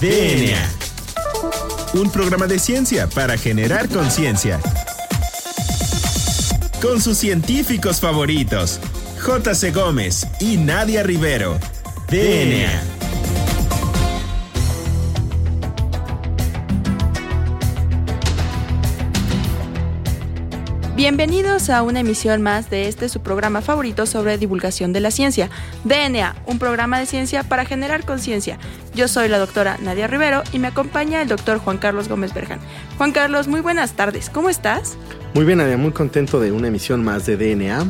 [0.00, 0.68] DNA.
[1.94, 4.60] Un programa de ciencia para generar conciencia.
[6.82, 8.78] Con sus científicos favoritos,
[9.22, 9.70] J.C.
[9.70, 11.58] Gómez y Nadia Rivero.
[12.10, 12.96] DNA.
[20.96, 25.50] Bienvenidos a una emisión más de este su programa favorito sobre divulgación de la ciencia,
[25.84, 28.58] DNA, un programa de ciencia para generar conciencia.
[28.96, 32.60] Yo soy la doctora Nadia Rivero y me acompaña el doctor Juan Carlos Gómez Berjan.
[32.96, 34.96] Juan Carlos, muy buenas tardes, ¿cómo estás?
[35.34, 37.84] Muy bien, Nadia, muy contento de una emisión más de DNA,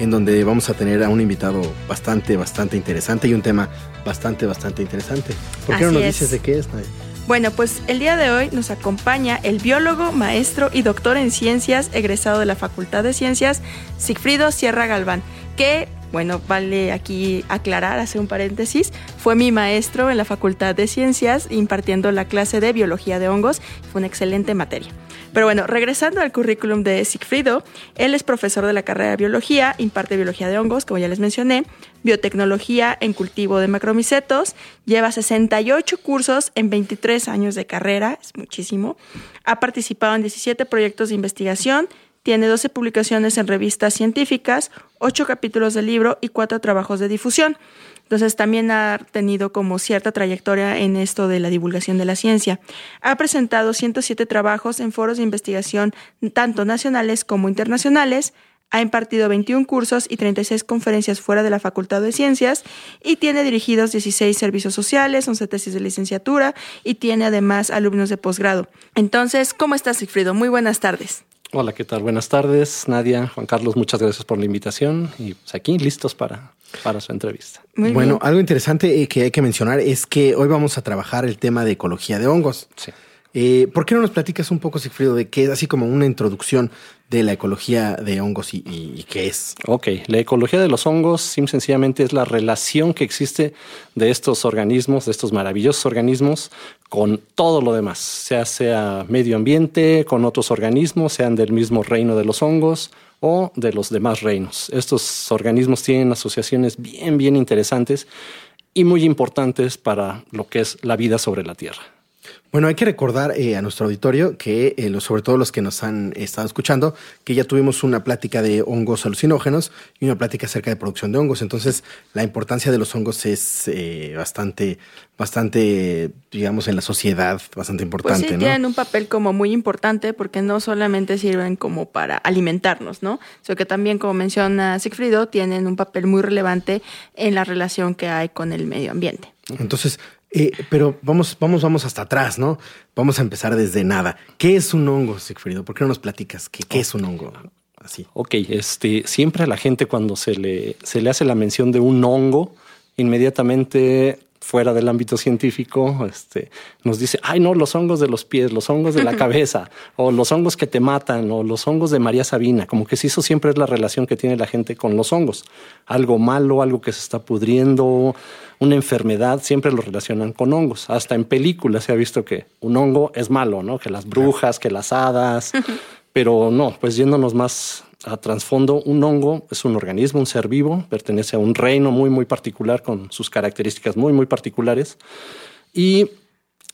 [0.00, 3.68] en donde vamos a tener a un invitado bastante, bastante interesante y un tema
[4.04, 5.34] bastante, bastante interesante.
[5.68, 6.14] ¿Por qué no nos es.
[6.14, 6.88] dices de qué es, Nadia?
[7.28, 11.90] Bueno, pues el día de hoy nos acompaña el biólogo, maestro y doctor en ciencias,
[11.92, 13.62] egresado de la Facultad de Ciencias,
[13.98, 15.22] Sigfrido Sierra Galván,
[15.56, 20.86] que, bueno, vale aquí aclarar, hacer un paréntesis, fue mi maestro en la Facultad de
[20.86, 24.92] Ciencias impartiendo la clase de biología de hongos, fue una excelente materia.
[25.32, 27.64] Pero bueno, regresando al currículum de Sigfrido,
[27.96, 31.18] él es profesor de la carrera de biología, imparte biología de hongos, como ya les
[31.18, 31.64] mencioné,
[32.04, 38.96] biotecnología en cultivo de macromicetos, lleva 68 cursos en 23 años de carrera, es muchísimo,
[39.44, 41.88] ha participado en 17 proyectos de investigación,
[42.24, 47.58] tiene 12 publicaciones en revistas científicas, 8 capítulos de libro y 4 trabajos de difusión.
[48.02, 52.60] Entonces también ha tenido como cierta trayectoria en esto de la divulgación de la ciencia.
[53.02, 55.92] Ha presentado 107 trabajos en foros de investigación
[56.32, 58.32] tanto nacionales como internacionales.
[58.70, 62.64] Ha impartido 21 cursos y 36 conferencias fuera de la Facultad de Ciencias
[63.02, 68.16] y tiene dirigidos 16 servicios sociales, 11 tesis de licenciatura y tiene además alumnos de
[68.16, 68.68] posgrado.
[68.94, 70.32] Entonces, ¿cómo estás, Sigfrido?
[70.32, 71.24] Muy buenas tardes.
[71.56, 72.02] Hola, ¿qué tal?
[72.02, 76.52] Buenas tardes, Nadia, Juan Carlos, muchas gracias por la invitación y pues aquí listos para,
[76.82, 77.62] para su entrevista.
[77.76, 78.26] Muy bueno, bien.
[78.26, 81.64] algo interesante eh, que hay que mencionar es que hoy vamos a trabajar el tema
[81.64, 82.68] de ecología de hongos.
[82.74, 82.90] Sí.
[83.34, 86.06] Eh, ¿Por qué no nos platicas un poco, Sigfrido, de qué es así como una
[86.06, 86.72] introducción
[87.14, 89.54] de la ecología de hongos y, qué es?
[89.68, 93.54] Ok, la ecología de los hongos, simple sencillamente, es la relación que existe
[93.94, 96.50] de estos organismos, de estos maravillosos organismos,
[96.88, 102.16] con todo lo demás, sea sea medio ambiente, con otros organismos, sean del mismo reino
[102.16, 104.68] de los hongos o de los demás reinos.
[104.70, 108.08] Estos organismos tienen asociaciones bien, bien interesantes
[108.74, 111.93] y muy importantes para lo que es la vida sobre la Tierra.
[112.54, 115.82] Bueno, hay que recordar eh, a nuestro auditorio que, eh, sobre todo los que nos
[115.82, 116.94] han estado escuchando,
[117.24, 121.18] que ya tuvimos una plática de hongos alucinógenos y una plática acerca de producción de
[121.18, 121.42] hongos.
[121.42, 121.82] Entonces,
[122.12, 124.78] la importancia de los hongos es eh, bastante,
[125.18, 128.38] bastante, digamos, en la sociedad, bastante Pues importante, sí, ¿no?
[128.38, 133.18] tienen un papel como muy importante porque no solamente sirven como para alimentarnos, ¿no?
[133.42, 136.82] Sino que también, como menciona Sigfrido, tienen un papel muy relevante
[137.16, 139.34] en la relación que hay con el medio ambiente.
[139.58, 139.98] Entonces,
[140.34, 142.58] eh, pero vamos, vamos, vamos hasta atrás, ¿no?
[142.96, 144.16] Vamos a empezar desde nada.
[144.36, 145.64] ¿Qué es un hongo, Sigfrido?
[145.64, 146.48] ¿Por qué no nos platicas?
[146.48, 147.32] ¿Qué, qué es un hongo?
[147.76, 148.06] Así.
[148.14, 151.80] Ok, este, siempre a la gente cuando se le, se le hace la mención de
[151.80, 152.54] un hongo,
[152.96, 156.50] inmediatamente fuera del ámbito científico, este,
[156.82, 160.12] nos dice, ay no, los hongos de los pies, los hongos de la cabeza, o
[160.12, 163.22] los hongos que te matan, o los hongos de María Sabina, como que si eso
[163.22, 165.46] siempre es la relación que tiene la gente con los hongos.
[165.86, 168.14] Algo malo, algo que se está pudriendo,
[168.58, 170.90] una enfermedad, siempre lo relacionan con hongos.
[170.90, 173.78] Hasta en películas se ha visto que un hongo es malo, ¿no?
[173.78, 175.52] Que las brujas, que las hadas,
[176.12, 180.84] pero no, pues yéndonos más a trasfondo, un hongo es un organismo, un ser vivo,
[180.88, 184.98] pertenece a un reino muy, muy particular con sus características muy, muy particulares
[185.72, 186.10] y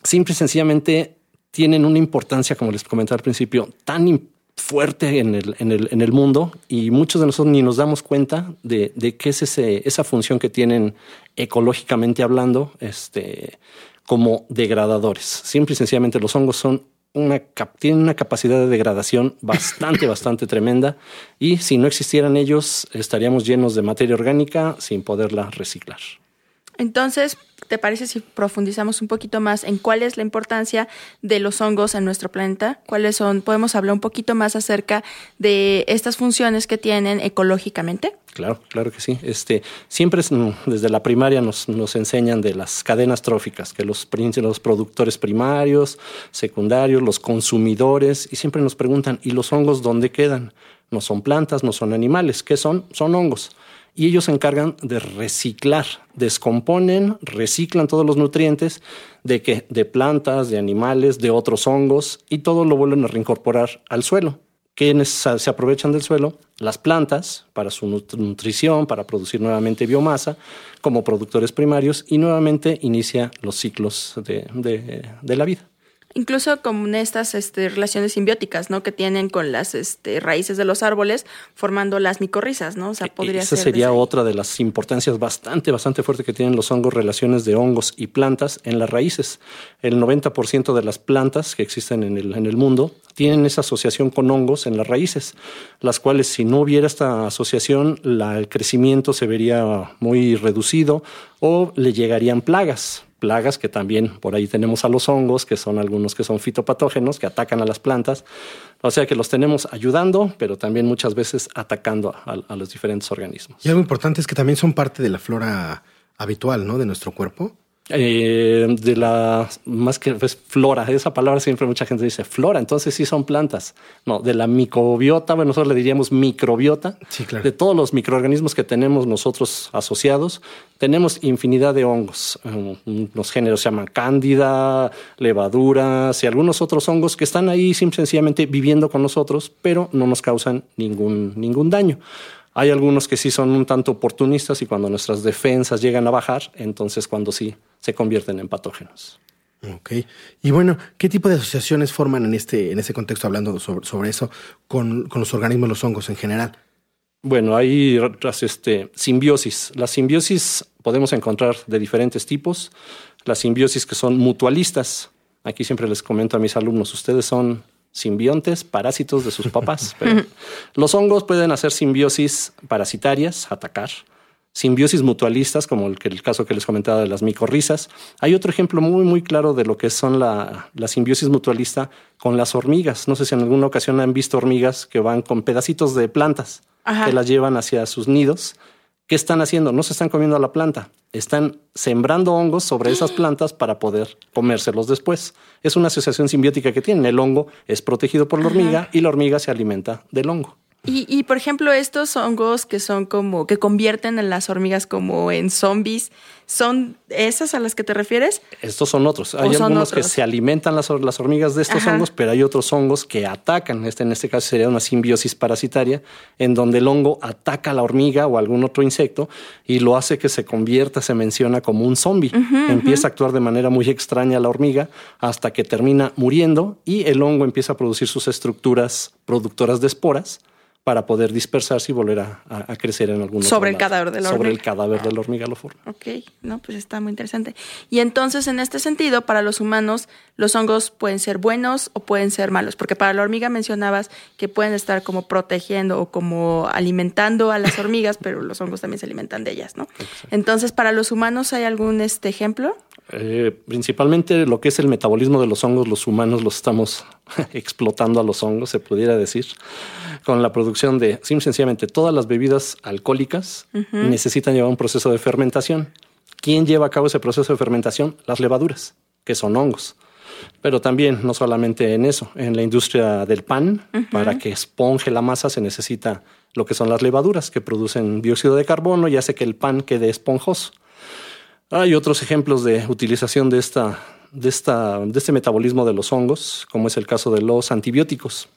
[0.02, 1.16] simple y sencillamente
[1.50, 6.00] tienen una importancia, como les comenté al principio, tan fuerte en el, en, el, en
[6.00, 9.82] el mundo y muchos de nosotros ni nos damos cuenta de, de qué es ese,
[9.86, 10.94] esa función que tienen
[11.36, 13.58] ecológicamente hablando este,
[14.06, 15.24] como degradadores.
[15.24, 16.82] Simple y sencillamente los hongos son
[17.12, 20.96] una, cap- tienen una capacidad de degradación bastante, bastante tremenda
[21.38, 25.98] y si no existieran ellos estaríamos llenos de materia orgánica sin poderla reciclar.
[26.78, 27.36] Entonces,
[27.68, 30.88] ¿te parece si profundizamos un poquito más en cuál es la importancia
[31.20, 32.80] de los hongos en nuestro planeta?
[32.86, 33.42] ¿Cuáles son?
[33.42, 35.04] Podemos hablar un poquito más acerca
[35.38, 38.16] de estas funciones que tienen ecológicamente.
[38.32, 39.18] Claro, claro que sí.
[39.22, 44.08] Este, siempre mm, desde la primaria nos, nos enseñan de las cadenas tróficas, que los,
[44.36, 45.98] los productores primarios,
[46.30, 50.52] secundarios, los consumidores, y siempre nos preguntan, ¿y los hongos dónde quedan?
[50.90, 52.84] No son plantas, no son animales, ¿qué son?
[52.92, 53.56] Son hongos.
[53.96, 58.80] Y ellos se encargan de reciclar, descomponen, reciclan todos los nutrientes
[59.24, 63.82] de, que, de plantas, de animales, de otros hongos, y todo lo vuelven a reincorporar
[63.88, 64.38] al suelo
[64.80, 70.38] que se aprovechan del suelo, las plantas para su nutrición, para producir nuevamente biomasa
[70.80, 75.69] como productores primarios y nuevamente inicia los ciclos de la vida.
[76.12, 78.82] Incluso con estas este, relaciones simbióticas, ¿no?
[78.82, 81.24] Que tienen con las este, raíces de los árboles
[81.54, 82.90] formando las micorrizas, ¿no?
[82.90, 86.56] O sea, e-, podría Esa sería otra de las importancias bastante, bastante fuerte que tienen
[86.56, 89.38] los hongos, relaciones de hongos y plantas en las raíces.
[89.82, 94.10] El 90% de las plantas que existen en el, en el mundo tienen esa asociación
[94.10, 95.34] con hongos en las raíces,
[95.80, 101.04] las cuales si no hubiera esta asociación, la, el crecimiento se vería muy reducido
[101.38, 105.78] o le llegarían plagas plagas que también por ahí tenemos a los hongos, que son
[105.78, 108.24] algunos que son fitopatógenos, que atacan a las plantas.
[108.80, 113.64] O sea que los tenemos ayudando, pero también muchas veces atacando a, los diferentes organismos.
[113.64, 115.84] Y algo importante es que también son parte de la flora
[116.18, 116.78] habitual, ¿no?
[116.78, 117.56] De nuestro cuerpo.
[117.92, 122.94] Eh, de la más que pues, flora, esa palabra siempre mucha gente dice flora, entonces
[122.94, 123.74] sí son plantas.
[124.06, 127.44] No, de la microbiota, bueno, nosotros le diríamos microbiota, sí, claro.
[127.44, 130.40] de todos los microorganismos que tenemos nosotros asociados,
[130.78, 132.38] tenemos infinidad de hongos.
[133.14, 138.88] Los géneros se llaman cándida, levaduras y algunos otros hongos que están ahí sencillamente viviendo
[138.88, 141.98] con nosotros, pero no nos causan ningún, ningún daño.
[142.52, 146.50] Hay algunos que sí son un tanto oportunistas y cuando nuestras defensas llegan a bajar,
[146.54, 149.20] entonces cuando sí se convierten en patógenos.
[149.74, 149.92] Ok.
[150.42, 154.30] Y bueno, ¿qué tipo de asociaciones forman en este, en ese contexto, hablando sobre, eso,
[154.66, 156.56] con, los organismos, los hongos en general?
[157.22, 158.00] Bueno, hay
[158.40, 159.72] este, simbiosis.
[159.74, 162.72] Las simbiosis podemos encontrar de diferentes tipos.
[163.26, 165.10] Las simbiosis que son mutualistas.
[165.44, 167.62] Aquí siempre les comento a mis alumnos, ustedes son
[167.92, 169.96] simbiontes, parásitos de sus papás.
[170.74, 173.90] los hongos pueden hacer simbiosis parasitarias, atacar,
[174.52, 177.88] simbiosis mutualistas, como el, el, caso que les comentaba de las micorrizas.
[178.20, 182.36] Hay otro ejemplo muy, muy claro de lo que son la, la, simbiosis mutualista con
[182.36, 183.08] las hormigas.
[183.08, 186.62] No sé si en alguna ocasión han visto hormigas que van con pedacitos de plantas
[187.04, 188.56] que las llevan hacia sus nidos
[189.10, 189.72] ¿Qué están haciendo?
[189.72, 194.16] No se están comiendo a la planta, están sembrando hongos sobre esas plantas para poder
[194.32, 195.34] comérselos después.
[195.64, 197.04] Es una asociación simbiótica que tienen.
[197.04, 200.59] El hongo es protegido por la hormiga y la hormiga se alimenta del hongo.
[200.86, 205.30] Y, y, por ejemplo, estos hongos que son como, que convierten a las hormigas como
[205.30, 206.10] en zombies,
[206.46, 208.40] ¿son esas a las que te refieres?
[208.62, 209.34] Estos son otros.
[209.34, 213.04] Hay algunos que se alimentan las, las hormigas de estos hongos, pero hay otros hongos
[213.04, 213.84] que atacan.
[213.84, 216.02] Este, en este caso sería una simbiosis parasitaria,
[216.38, 219.28] en donde el hongo ataca a la hormiga o algún otro insecto
[219.66, 222.32] y lo hace que se convierta, se menciona como un zombie.
[222.70, 224.88] empieza a actuar de manera muy extraña la hormiga
[225.18, 230.40] hasta que termina muriendo y el hongo empieza a producir sus estructuras productoras de esporas
[230.90, 234.38] para poder dispersarse y volver a, crecer en algún Sobre el cadáver de la hormiga.
[234.38, 235.80] Sobre el cadáver de la hormiga lo forma.
[235.86, 237.54] Ok, no, pues está muy interesante.
[237.90, 242.32] Y entonces, en este sentido, para los humanos, los hongos pueden ser buenos o pueden
[242.32, 247.52] ser malos, porque para la hormiga mencionabas que pueden estar como protegiendo o como alimentando
[247.52, 249.86] a las hormigas, pero los hongos también se alimentan de ellas, ¿no?
[250.32, 252.76] Entonces, para los humanos, ¿hay algún este ejemplo?
[253.12, 257.04] Eh, principalmente lo que es el metabolismo de los hongos, los humanos los estamos
[257.52, 259.46] explotando a los hongos, se pudiera decir,
[260.24, 265.88] con la producción de, sencillamente, todas las bebidas alcohólicas necesitan llevar un proceso de fermentación.
[266.40, 268.16] ¿Quién lleva a cabo ese proceso de fermentación?
[268.26, 269.96] Las levaduras, que son hongos.
[270.62, 275.20] Pero también, no solamente en eso, en la industria del pan, para que esponje la
[275.20, 276.22] masa se necesita
[276.54, 279.82] lo que son las levaduras, que producen dióxido de carbono y hace que el pan
[279.82, 280.72] quede esponjoso.
[281.72, 284.00] Hay otros ejemplos de utilización de, esta,
[284.32, 288.48] de, esta, de este metabolismo de los hongos, como es el caso de los antibióticos.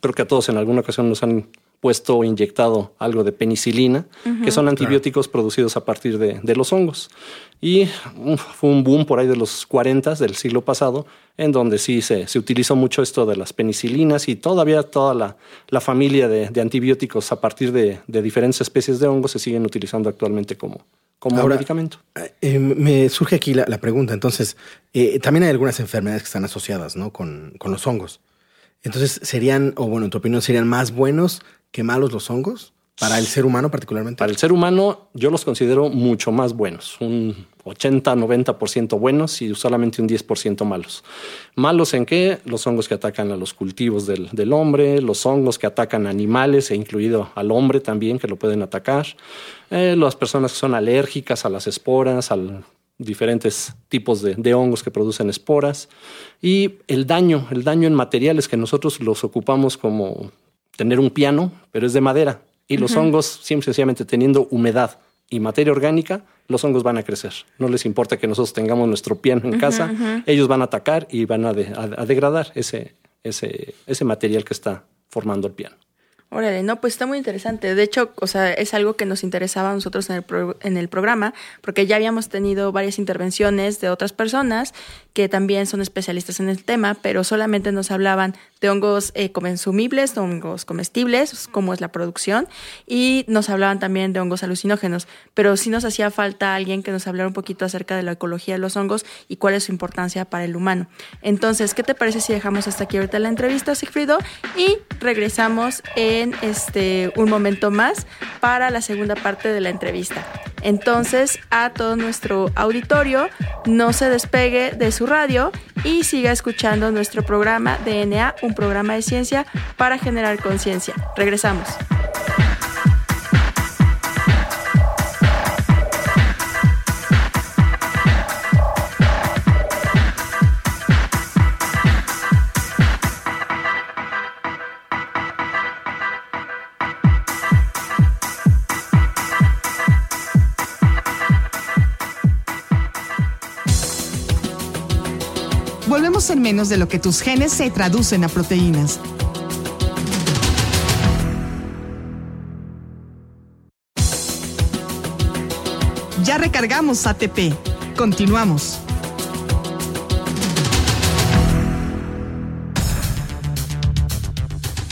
[0.00, 1.46] Creo que a todos en alguna ocasión nos han
[1.78, 4.04] puesto o inyectado algo de penicilina,
[4.44, 7.08] que son antibióticos producidos a partir de, de, los hongos.
[7.60, 7.86] Y
[8.36, 12.26] fue un boom por ahí de los 40 del siglo pasado, en donde sí se,
[12.26, 15.36] se utilizó mucho esto de las penicilinas y todavía toda la,
[15.68, 19.64] la familia de, de, antibióticos a partir de, de diferentes especies de hongos se siguen
[19.64, 20.84] utilizando actualmente como,
[21.20, 21.98] como medicamento.
[22.40, 24.56] Eh, me surge aquí la, pregunta, entonces,
[24.92, 27.12] eh, también hay algunas enfermedades que están asociadas ¿no?
[27.12, 28.20] con, con, los hongos.
[28.82, 32.72] Entonces, ¿serían, o bueno, en tu opinión, serían más buenos que malos los hongos?
[33.00, 34.18] Para el ser humano particularmente.
[34.18, 40.02] Para el ser humano yo los considero mucho más buenos, un 80-90% buenos y solamente
[40.02, 41.02] un 10% malos.
[41.54, 42.40] ¿Malos en qué?
[42.44, 46.74] Los hongos que atacan a los cultivos del, hombre, los hongos que atacan animales, e
[46.74, 49.06] incluido al hombre también, que lo pueden atacar,
[49.70, 52.38] eh, las personas que son alérgicas a las esporas, a
[52.98, 55.88] diferentes tipos de, hongos que producen esporas,
[56.42, 60.30] y el daño, el daño en materiales que nosotros los ocupamos como
[60.76, 65.40] tener un piano, pero es de madera y los hongos, siempre sencillamente teniendo humedad y
[65.40, 67.32] materia orgánica, los hongos van a crecer.
[67.58, 71.24] No les importa que nosotros tengamos nuestro piano en casa, ellos van a atacar y
[71.24, 75.74] van a, a, degradar ese, ese, ese material que está formando el piano.
[76.32, 77.74] Órale, no, pues está muy interesante.
[77.74, 80.24] De hecho, o sea, es algo que nos interesaba a nosotros en el,
[80.60, 84.72] en el programa, porque ya habíamos tenido varias intervenciones de otras personas
[85.12, 90.16] que también son especialistas en el tema, pero solamente nos hablaban de hongos eh, consumibles,
[90.16, 92.46] hongos comestibles, cómo es la producción,
[92.86, 95.08] y nos hablaban también de hongos alucinógenos.
[95.34, 98.54] Pero sí nos hacía falta alguien que nos hablara un poquito acerca de la ecología
[98.54, 100.86] de los hongos y cuál es su importancia para el humano.
[101.22, 104.18] Entonces, ¿qué te parece si dejamos hasta aquí ahorita la entrevista, Sigfrido?
[104.56, 105.82] Y regresamos
[106.42, 108.06] este, un momento más
[108.40, 110.24] para la segunda parte de la entrevista.
[110.62, 113.28] Entonces, a todo nuestro auditorio,
[113.66, 115.52] no se despegue de su radio
[115.84, 119.46] y siga escuchando nuestro programa DNA, un programa de ciencia
[119.76, 120.94] para generar conciencia.
[121.16, 121.66] Regresamos.
[146.30, 149.00] En menos de lo que tus genes se traducen a proteínas.
[156.22, 157.52] Ya recargamos ATP.
[157.96, 158.78] Continuamos.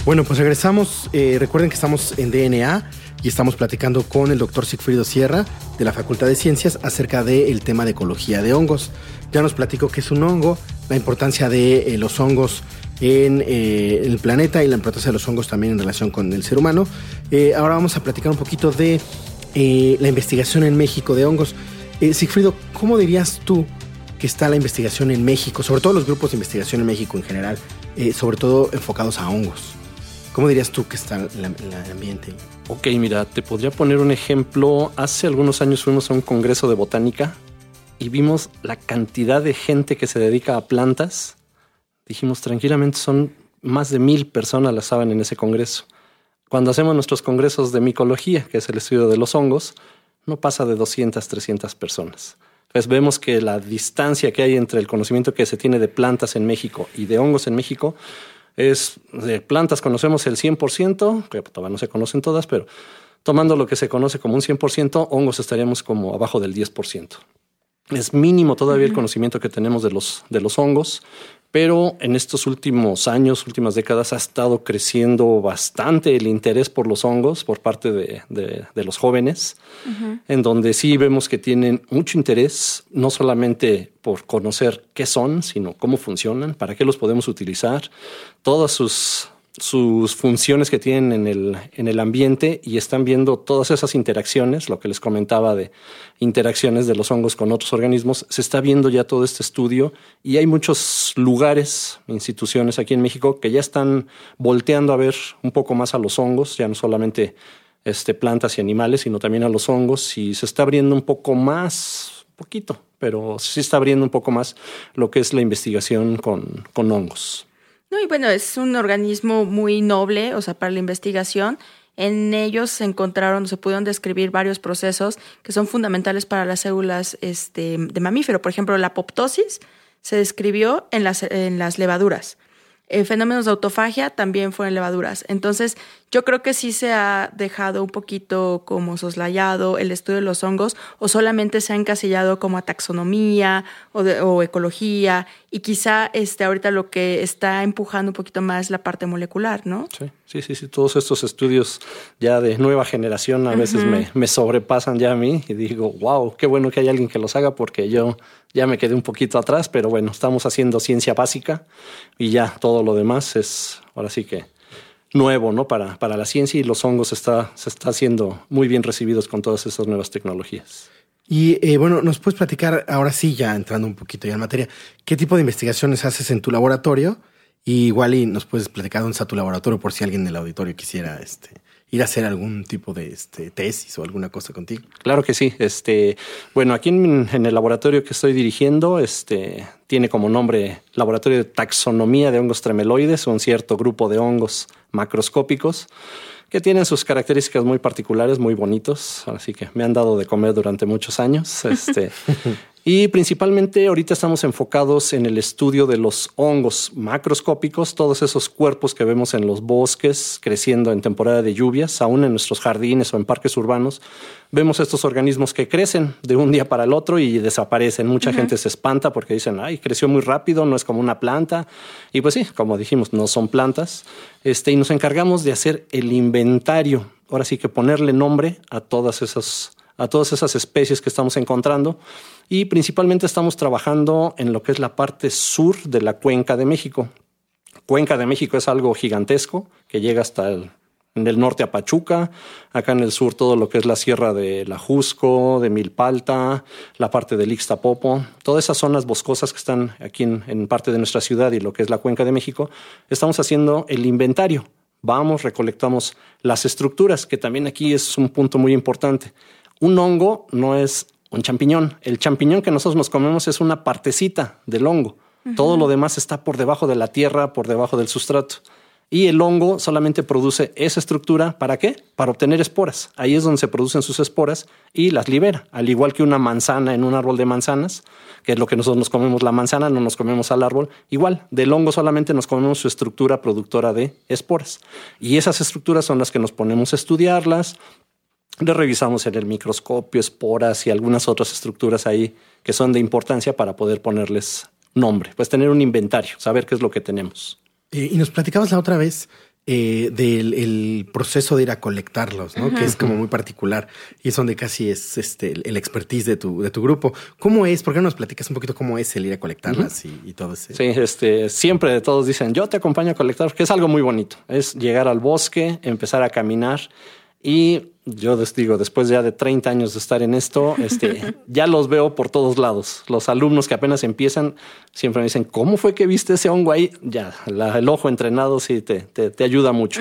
[0.04, 1.08] Bueno, pues regresamos.
[1.12, 2.90] Eh, recuerden que estamos en DNA
[3.22, 5.46] y estamos platicando con el doctor Sigfrido Sierra
[5.78, 8.90] de la Facultad de Ciencias acerca del tema de ecología de hongos.
[9.30, 12.62] Ya nos platicó qué es un hongo, la importancia de eh, los hongos
[13.00, 16.42] en eh, el planeta y la importancia de los hongos también en relación con el
[16.42, 16.86] ser humano.
[17.30, 19.00] Eh, ahora vamos a platicar un poquito de
[19.54, 21.54] la investigación en México de hongos.
[22.12, 23.66] Sigfrido, ¿cómo dirías tú
[24.16, 27.24] que está la investigación en México, sobre todo los grupos de investigación en México en
[27.24, 27.58] general,
[28.14, 29.72] sobre todo enfocados a hongos?
[30.32, 31.44] ¿Cómo dirías tú que está el
[31.90, 32.32] ambiente?
[32.68, 34.92] Ok, mira, te podría poner un ejemplo.
[34.94, 37.34] Hace algunos años fuimos a un congreso de botánica
[37.98, 41.36] y vimos la cantidad de gente que se dedica a plantas.
[42.06, 45.84] Dijimos tranquilamente, son más de mil personas las saben en ese congreso.
[46.48, 49.74] Cuando hacemos nuestros congresos de micología, que es el estudio de los hongos,
[50.26, 52.38] no pasa de 200, 300 personas.
[52.72, 56.36] Pues vemos que la distancia que hay entre el conocimiento que se tiene de plantas
[56.36, 57.94] en México y de hongos en México
[58.56, 62.66] es de plantas conocemos el 100%, que todavía no se conocen todas, pero
[63.22, 67.18] tomando lo que se conoce como un 100%, hongos estaríamos como abajo del 10%.
[67.90, 71.02] Es mínimo todavía el conocimiento que tenemos de los, de los hongos,
[71.50, 77.06] pero en estos últimos años, últimas décadas, ha estado creciendo bastante el interés por los
[77.06, 79.56] hongos por parte de, de, los jóvenes,
[80.28, 85.72] en donde sí vemos que tienen mucho interés, no solamente por conocer qué son, sino
[85.72, 87.90] cómo funcionan, para qué los podemos utilizar,
[88.42, 93.70] todas sus sus funciones que tienen en el, en el ambiente y están viendo todas
[93.70, 95.70] esas interacciones, lo que les comentaba de
[96.18, 100.36] interacciones de los hongos con otros organismos, se está viendo ya todo este estudio y
[100.36, 105.74] hay muchos lugares, instituciones aquí en México que ya están volteando a ver un poco
[105.74, 107.34] más a los hongos, ya no solamente
[107.84, 111.34] este, plantas y animales, sino también a los hongos y se está abriendo un poco
[111.34, 114.56] más, poquito, pero sí está abriendo un poco más
[114.94, 117.47] lo que es la investigación con, con hongos.
[117.90, 121.58] No, y bueno, es un organismo muy noble, o sea, para la investigación.
[121.96, 127.18] En ellos se encontraron, se pudieron describir varios procesos que son fundamentales para las células
[127.22, 128.42] este, de mamífero.
[128.42, 129.60] Por ejemplo, la apoptosis
[130.02, 132.36] se describió en las, en las levaduras.
[132.88, 135.24] Eh, fenómenos de autofagia también fueron levaduras.
[135.28, 135.76] Entonces,
[136.10, 140.42] yo creo que sí se ha dejado un poquito como soslayado el estudio de los
[140.42, 146.44] hongos o solamente se ha encasillado como a taxonomía o, o ecología y quizá este,
[146.44, 149.86] ahorita lo que está empujando un poquito más la parte molecular, ¿no?
[149.96, 150.68] Sí, sí, sí, sí.
[150.68, 151.80] todos estos estudios
[152.20, 156.36] ya de nueva generación a veces me, me sobrepasan ya a mí y digo, wow,
[156.36, 158.16] qué bueno que hay alguien que los haga porque yo
[158.54, 161.66] ya me quedé un poquito atrás, pero bueno, estamos haciendo ciencia básica
[162.16, 164.57] y ya todo lo demás es ahora sí que
[165.14, 165.68] nuevo, ¿no?
[165.68, 169.42] Para, para la ciencia y los hongos está, se está haciendo muy bien recibidos con
[169.42, 170.90] todas esas nuevas tecnologías.
[171.26, 174.68] Y eh, bueno, nos puedes platicar ahora sí, ya entrando un poquito ya en materia,
[175.04, 177.18] ¿qué tipo de investigaciones haces en tu laboratorio?
[177.64, 180.74] Y igual y nos puedes platicar dónde está tu laboratorio por si alguien del auditorio
[180.74, 181.50] quisiera este,
[181.90, 184.82] ir a hacer algún tipo de este, tesis o alguna cosa contigo.
[185.02, 185.54] Claro que sí.
[185.58, 186.16] Este,
[186.54, 192.30] bueno, aquí en, el laboratorio que estoy dirigiendo, este, tiene como nombre Laboratorio de Taxonomía
[192.30, 195.88] de Hongos Tremeloides, un cierto grupo de hongos macroscópicos
[196.48, 200.54] que tienen sus características muy particulares, muy bonitos, así que me han dado de comer
[200.54, 201.64] durante muchos años.
[201.66, 202.10] Este,
[202.90, 208.94] Y principalmente ahorita estamos enfocados en el estudio de los hongos macroscópicos, todos esos cuerpos
[208.94, 213.18] que vemos en los bosques creciendo en temporada de lluvias, aún en nuestros jardines o
[213.18, 214.00] en parques urbanos.
[214.52, 218.06] Vemos estos organismos que crecen de un día para el otro y desaparecen.
[218.06, 221.68] Mucha gente se espanta porque dicen, ay, creció muy rápido, no es como una planta.
[222.10, 224.06] Y pues sí, como dijimos, no son plantas.
[224.44, 227.04] Este, y nos encargamos de hacer el inventario.
[227.28, 231.98] Ahora sí que ponerle nombre a todas esas a todas esas especies que estamos encontrando
[232.48, 236.64] y principalmente estamos trabajando en lo que es la parte sur de la cuenca de
[236.64, 237.08] México.
[237.84, 240.70] Cuenca de México es algo gigantesco que llega hasta el,
[241.14, 242.30] en el norte a Pachuca,
[242.72, 246.64] acá en el sur todo lo que es la sierra de La Jusco, de Milpalta,
[246.96, 250.98] la parte del Ixtapopo, todas esas zonas boscosas que están aquí en, en parte de
[250.98, 252.70] nuestra ciudad y lo que es la cuenca de México,
[253.10, 254.64] estamos haciendo el inventario.
[255.00, 259.32] Vamos, recolectamos las estructuras, que también aquí es un punto muy importante.
[259.80, 261.94] Un hongo no es un champiñón.
[262.02, 265.16] El champiñón que nosotros nos comemos es una partecita del hongo.
[265.56, 268.56] Todo lo demás está por debajo de la tierra, por debajo del sustrato.
[269.10, 271.58] Y el hongo solamente produce esa estructura.
[271.58, 271.96] ¿Para qué?
[272.14, 273.10] Para obtener esporas.
[273.16, 275.66] Ahí es donde se producen sus esporas y las libera.
[275.72, 278.02] Al igual que una manzana en un árbol de manzanas,
[278.42, 280.90] que es lo que nosotros nos comemos la manzana, no nos comemos al árbol.
[281.08, 284.80] Igual, del hongo solamente nos comemos su estructura productora de esporas.
[285.18, 287.78] Y esas estructuras son las que nos ponemos a estudiarlas,
[288.60, 293.56] le revisamos en el microscopio esporas y algunas otras estructuras ahí que son de importancia
[293.56, 297.60] para poder ponerles nombre, pues tener un inventario, saber qué es lo que tenemos.
[297.92, 299.28] Eh, y nos platicabas la otra vez
[299.70, 302.74] eh, del el proceso de ir a colectarlos, ¿no?
[302.74, 303.86] Que es como muy particular
[304.22, 307.12] y es donde casi es este el expertise de tu, de tu grupo.
[307.38, 307.82] ¿Cómo es?
[307.82, 310.54] ¿Por qué no nos platicas un poquito cómo es el ir a colectarlas y, todo
[310.54, 310.72] eso?
[310.72, 314.38] Sí, este, siempre todos dicen, yo te acompaño a colectar, que es algo muy bonito.
[314.48, 316.80] Es llegar al bosque, empezar a caminar
[317.42, 321.66] y yo les digo, después ya de 30 años de estar en esto, este, ya
[321.66, 323.04] los veo por todos lados.
[323.08, 324.54] Los alumnos que apenas empiezan
[324.92, 326.90] siempre me dicen, ¿cómo fue que viste ese hongo ahí?
[327.02, 330.00] Ya, el ojo entrenado sí te, te, ayuda mucho.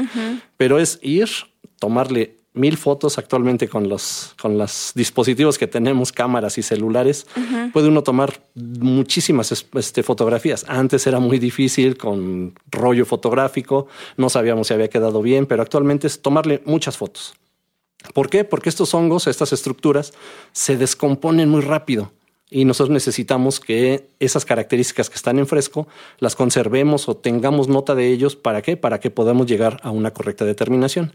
[0.56, 1.30] Pero es ir,
[1.80, 7.28] tomarle mil fotos actualmente con los, con los dispositivos que tenemos, cámaras y celulares.
[7.74, 10.66] Puede uno tomar muchísimas este, fotografías.
[10.68, 16.08] Antes era muy difícil con rollo fotográfico, no sabíamos si había quedado bien, pero actualmente
[16.08, 17.36] es tomarle muchas fotos.
[18.14, 18.44] ¿Por qué?
[18.44, 20.14] Porque estos hongos, estas estructuras,
[20.52, 22.12] se descomponen muy rápido
[22.50, 25.88] y nosotros necesitamos que esas características que están en fresco
[26.20, 28.36] las conservemos o tengamos nota de ellos.
[28.38, 28.78] ¿Para qué?
[28.78, 31.12] Para que podamos llegar a una correcta determinación.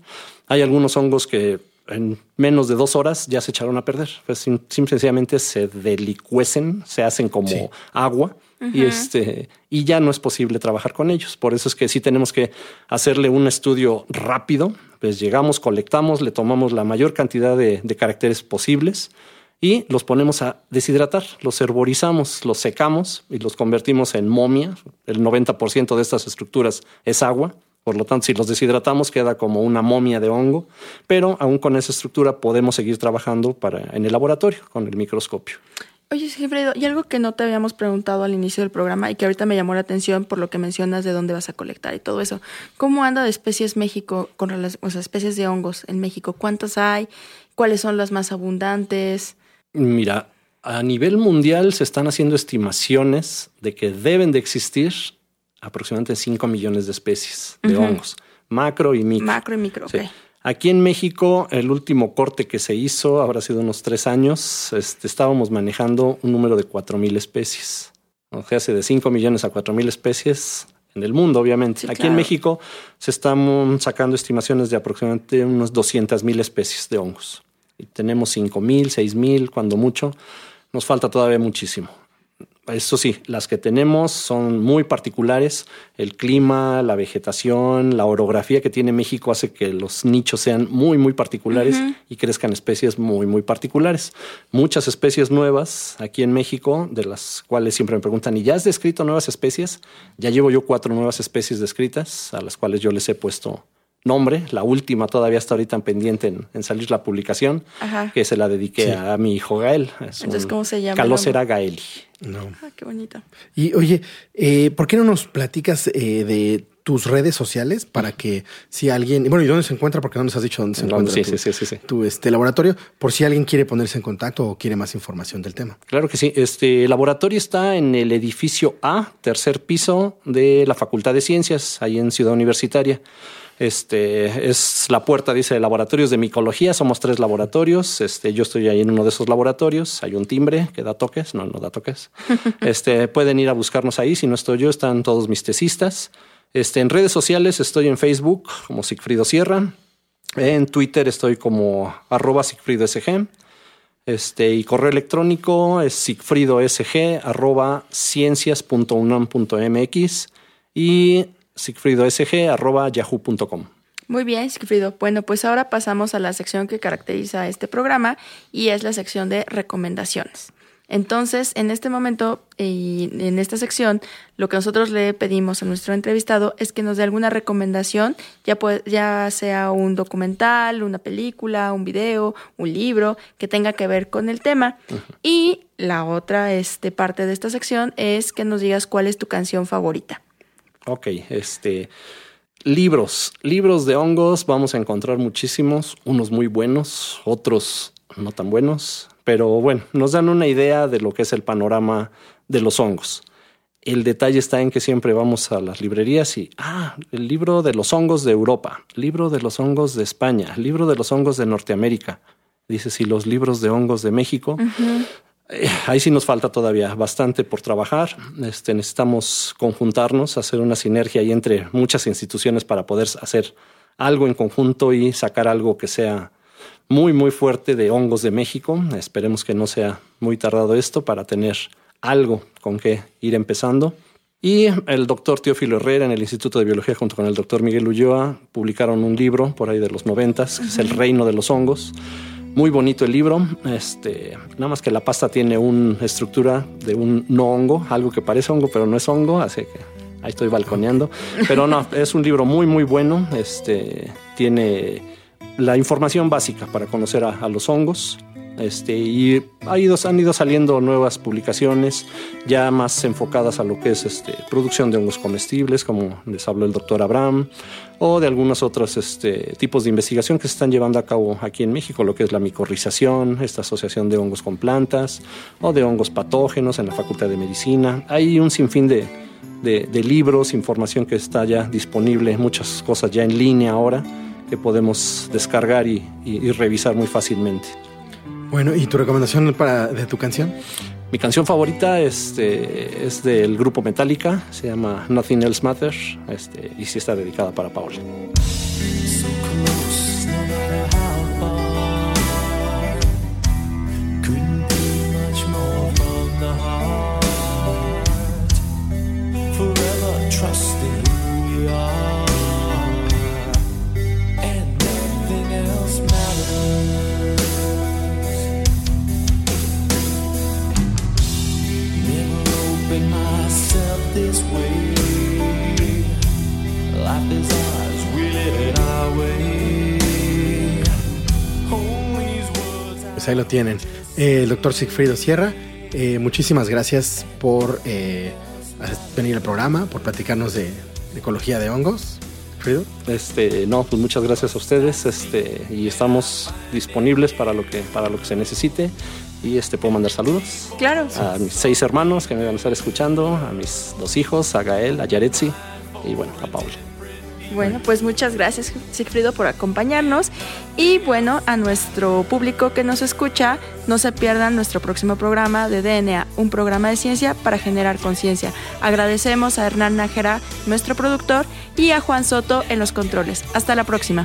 [0.47, 4.11] Hay algunos hongos que en menos de dos horas ya se echaron a perder.
[4.27, 10.59] Pues simplemente se delicuecen, se hacen como agua y este y ya no es posible
[10.59, 11.39] trabajar con ellos.
[11.39, 12.51] Por eso es que sí tenemos que
[12.89, 14.75] hacerle un estudio rápido.
[15.01, 19.11] Pues llegamos, colectamos, le tomamos la mayor cantidad de, de caracteres posibles
[19.63, 24.77] y los ponemos a deshidratar, los herborizamos, los secamos y los convertimos en momia.
[25.07, 27.55] El 90% de estas estructuras es agua.
[27.85, 30.67] Por lo tanto, si los deshidratamos, queda como una momia de hongo,
[31.07, 35.59] pero aún con esa estructura podemos seguir trabajando para, en el laboratorio con el microscopio.
[36.11, 39.27] Oye, Gilfredo, y algo que no te habíamos preguntado al inicio del programa y que
[39.27, 42.01] ahorita me llamó la atención por lo que mencionas de dónde vas a colectar y
[42.01, 42.41] todo eso.
[42.77, 46.33] ¿Cómo anda de especies México con las especies de hongos en México?
[46.33, 47.09] ¿Cuántas hay?
[47.55, 49.37] ¿Cuáles son las más abundantes?
[49.73, 50.33] Mira,
[50.63, 54.93] a nivel mundial se están haciendo estimaciones de que deben de existir
[55.61, 58.17] aproximadamente 5 millones de especies de hongos,
[58.49, 59.27] macro y micro.
[59.27, 59.95] Macro y micro, ok.
[60.45, 65.07] Aquí en México, el último corte que se hizo, habrá sido unos tres años, este,
[65.07, 67.93] estábamos manejando un número de cuatro mil especies.
[68.31, 71.87] O sea, hace de 5 millones a cuatro mil especies en el mundo, obviamente.
[71.89, 72.59] Aquí en México
[72.99, 77.43] se están sacando estimaciones de aproximadamente unos 200 mil especies de hongos.
[77.93, 80.13] Tenemos 5 mil, 6 mil, cuando mucho.
[80.73, 81.89] Nos falta todavía muchísimo.
[82.69, 85.67] Eso sí, las que tenemos son muy particulares.
[85.97, 90.97] El clima, la vegetación, la orografía que tiene México hace que los nichos sean muy,
[90.97, 91.77] muy particulares
[92.09, 94.13] y crezcan especies muy, muy particulares.
[94.53, 98.63] Muchas especies nuevas aquí en México, de las cuales siempre me preguntan, ¿y ya has
[98.63, 99.81] descrito nuevas especies?
[100.17, 103.65] Ya llevo yo cuatro nuevas especies descritas, a las cuales yo les he puesto
[104.05, 107.65] nombre, la última todavía está ahorita pendiente en, salir la publicación,
[108.15, 109.91] que se la dediqué a mi hijo Gael.
[110.01, 110.97] Entonces, ¿cómo se llama?
[110.97, 111.81] Calocera Gaeli.
[112.21, 112.53] No.
[112.63, 113.21] Ah, qué bonito.
[113.55, 114.01] Y oye,
[114.35, 119.29] eh, ¿por qué no nos platicas eh, de tus redes sociales para que si alguien,
[119.29, 120.01] bueno, ¿y dónde se encuentra?
[120.01, 122.77] Porque no nos has dicho dónde se encuentra sí, tu, sí, sí, tu este, laboratorio,
[122.99, 125.79] por si alguien quiere ponerse en contacto o quiere más información del tema.
[125.87, 126.33] Claro que sí.
[126.35, 131.99] Este laboratorio está en el edificio A, tercer piso de la Facultad de Ciencias, ahí
[131.99, 133.01] en Ciudad Universitaria.
[133.63, 136.75] Este es la puerta, dice laboratorios de micología.
[136.75, 138.01] Somos tres laboratorios.
[138.01, 140.03] Este, yo estoy ahí en uno de esos laboratorios.
[140.03, 141.33] Hay un timbre que da toques.
[141.33, 142.11] No, no da toques.
[142.61, 144.17] este, pueden ir a buscarnos ahí.
[144.17, 146.11] Si no estoy yo, están todos mis tesistas.
[146.53, 149.73] Este, en redes sociales estoy en Facebook como Sigfrido Sierra.
[150.35, 153.29] En Twitter estoy como arroba SigfridoSG.
[154.07, 160.27] Este, y correo electrónico es sigfridosg arroba ciencias.unam.mx
[160.75, 163.67] y sigfridosg arroba yahoo.com.
[164.09, 164.95] Muy bien, Sigfrido.
[164.99, 168.19] Bueno, pues ahora pasamos a la sección que caracteriza este programa
[168.51, 170.53] y es la sección de recomendaciones.
[170.89, 174.03] Entonces, en este momento y en esta sección,
[174.37, 178.59] lo que nosotros le pedimos a nuestro entrevistado es que nos dé alguna recomendación, ya,
[178.85, 184.29] ya sea un documental, una película, un video, un libro, que tenga que ver con
[184.29, 184.77] el tema.
[185.23, 189.27] Y la otra este, parte de esta sección es que nos digas cuál es tu
[189.27, 190.21] canción favorita.
[190.87, 191.89] Ok, este...
[192.65, 199.09] Libros, libros de hongos, vamos a encontrar muchísimos, unos muy buenos, otros no tan buenos,
[199.25, 202.13] pero bueno, nos dan una idea de lo que es el panorama
[202.47, 203.23] de los hongos.
[203.81, 207.75] El detalle está en que siempre vamos a las librerías y, ah, el libro de
[207.75, 211.47] los hongos de Europa, libro de los hongos de España, libro de los hongos de
[211.47, 212.21] Norteamérica.
[212.69, 214.57] Dice, si los libros de hongos de México,
[215.87, 218.17] ahí sí nos falta todavía bastante por trabajar.
[218.43, 223.55] Este, necesitamos conjuntarnos, hacer una sinergia ahí entre muchas instituciones para poder hacer
[223.99, 226.33] algo en conjunto y sacar algo que sea
[226.89, 228.83] muy, muy fuerte de hongos de México.
[228.97, 231.57] Esperemos que no sea muy tardado esto para tener
[232.01, 233.95] algo con que ir empezando.
[234.45, 237.87] Y el doctor Teófilo Herrera en el Instituto de Biología junto con el doctor Miguel
[237.87, 241.49] Ulloa publicaron un libro por ahí de los noventas, que es El Reino de los
[241.49, 241.93] Hongos.
[242.55, 247.25] Muy bonito el libro, este, nada más que la pasta tiene una estructura de un
[247.29, 249.81] no hongo, algo que parece hongo pero no es hongo, así que
[250.21, 251.11] ahí estoy balconeando.
[251.49, 255.01] Pero no, es un libro muy muy bueno, este, tiene
[255.57, 258.19] la información básica para conocer a, los hongos.
[258.59, 262.07] Este, y ha ido, han ido saliendo nuevas publicaciones
[262.47, 266.67] ya más enfocadas a lo que es este, producción de hongos comestibles, como les habló
[266.67, 267.49] el doctor Abraham,
[267.99, 271.63] o de algunos otros este, tipos de investigación que se están llevando a cabo aquí
[271.63, 275.23] en México, lo que es la micorrización, esta asociación de hongos con plantas,
[275.61, 278.05] o de hongos patógenos en la Facultad de Medicina.
[278.09, 279.07] Hay un sinfín de,
[279.63, 284.03] de, de libros, información que está ya disponible, muchas cosas ya en línea ahora
[284.53, 286.03] que podemos descargar y,
[286.53, 287.69] revisar muy fácilmente.
[288.53, 290.53] Bueno, ¿y tu recomendación para, de tu canción?
[291.11, 296.85] Mi canción favorita este, es del grupo Metallica, se llama Nothing Else Matters este, y
[296.85, 297.95] sí está dedicada para Paul.
[333.23, 333.79] Pues ahí lo tienen.
[334.17, 335.55] Eh, el doctor Sigfrido Sierra,
[335.93, 338.33] eh, muchísimas gracias por eh,
[339.17, 340.73] venir al programa, por platicarnos de,
[341.15, 342.19] ecología de hongos.
[342.55, 342.83] Sigfrido.
[343.07, 345.07] Este, no, pues muchas gracias a ustedes.
[345.07, 348.91] Este, y estamos disponibles para lo que, para lo que se necesite.
[349.45, 350.71] Y este puedo mandar saludos.
[350.77, 351.07] Claro.
[351.17, 354.65] A mis seis hermanos que me van a estar escuchando, a mis dos hijos, a
[354.65, 355.53] Gael, a Yaretsi
[356.05, 356.92] y bueno, a Paula.
[357.55, 360.31] Bueno, pues muchas gracias, Sigfrido, por acompañarnos.
[360.77, 365.83] Y bueno, a nuestro público que nos escucha, no se pierdan nuestro próximo programa de
[365.83, 368.53] DNA, un programa de ciencia para generar conciencia.
[368.81, 373.45] Agradecemos a Hernán Nájera, nuestro productor, y a Juan Soto en los controles.
[373.55, 374.25] Hasta la próxima.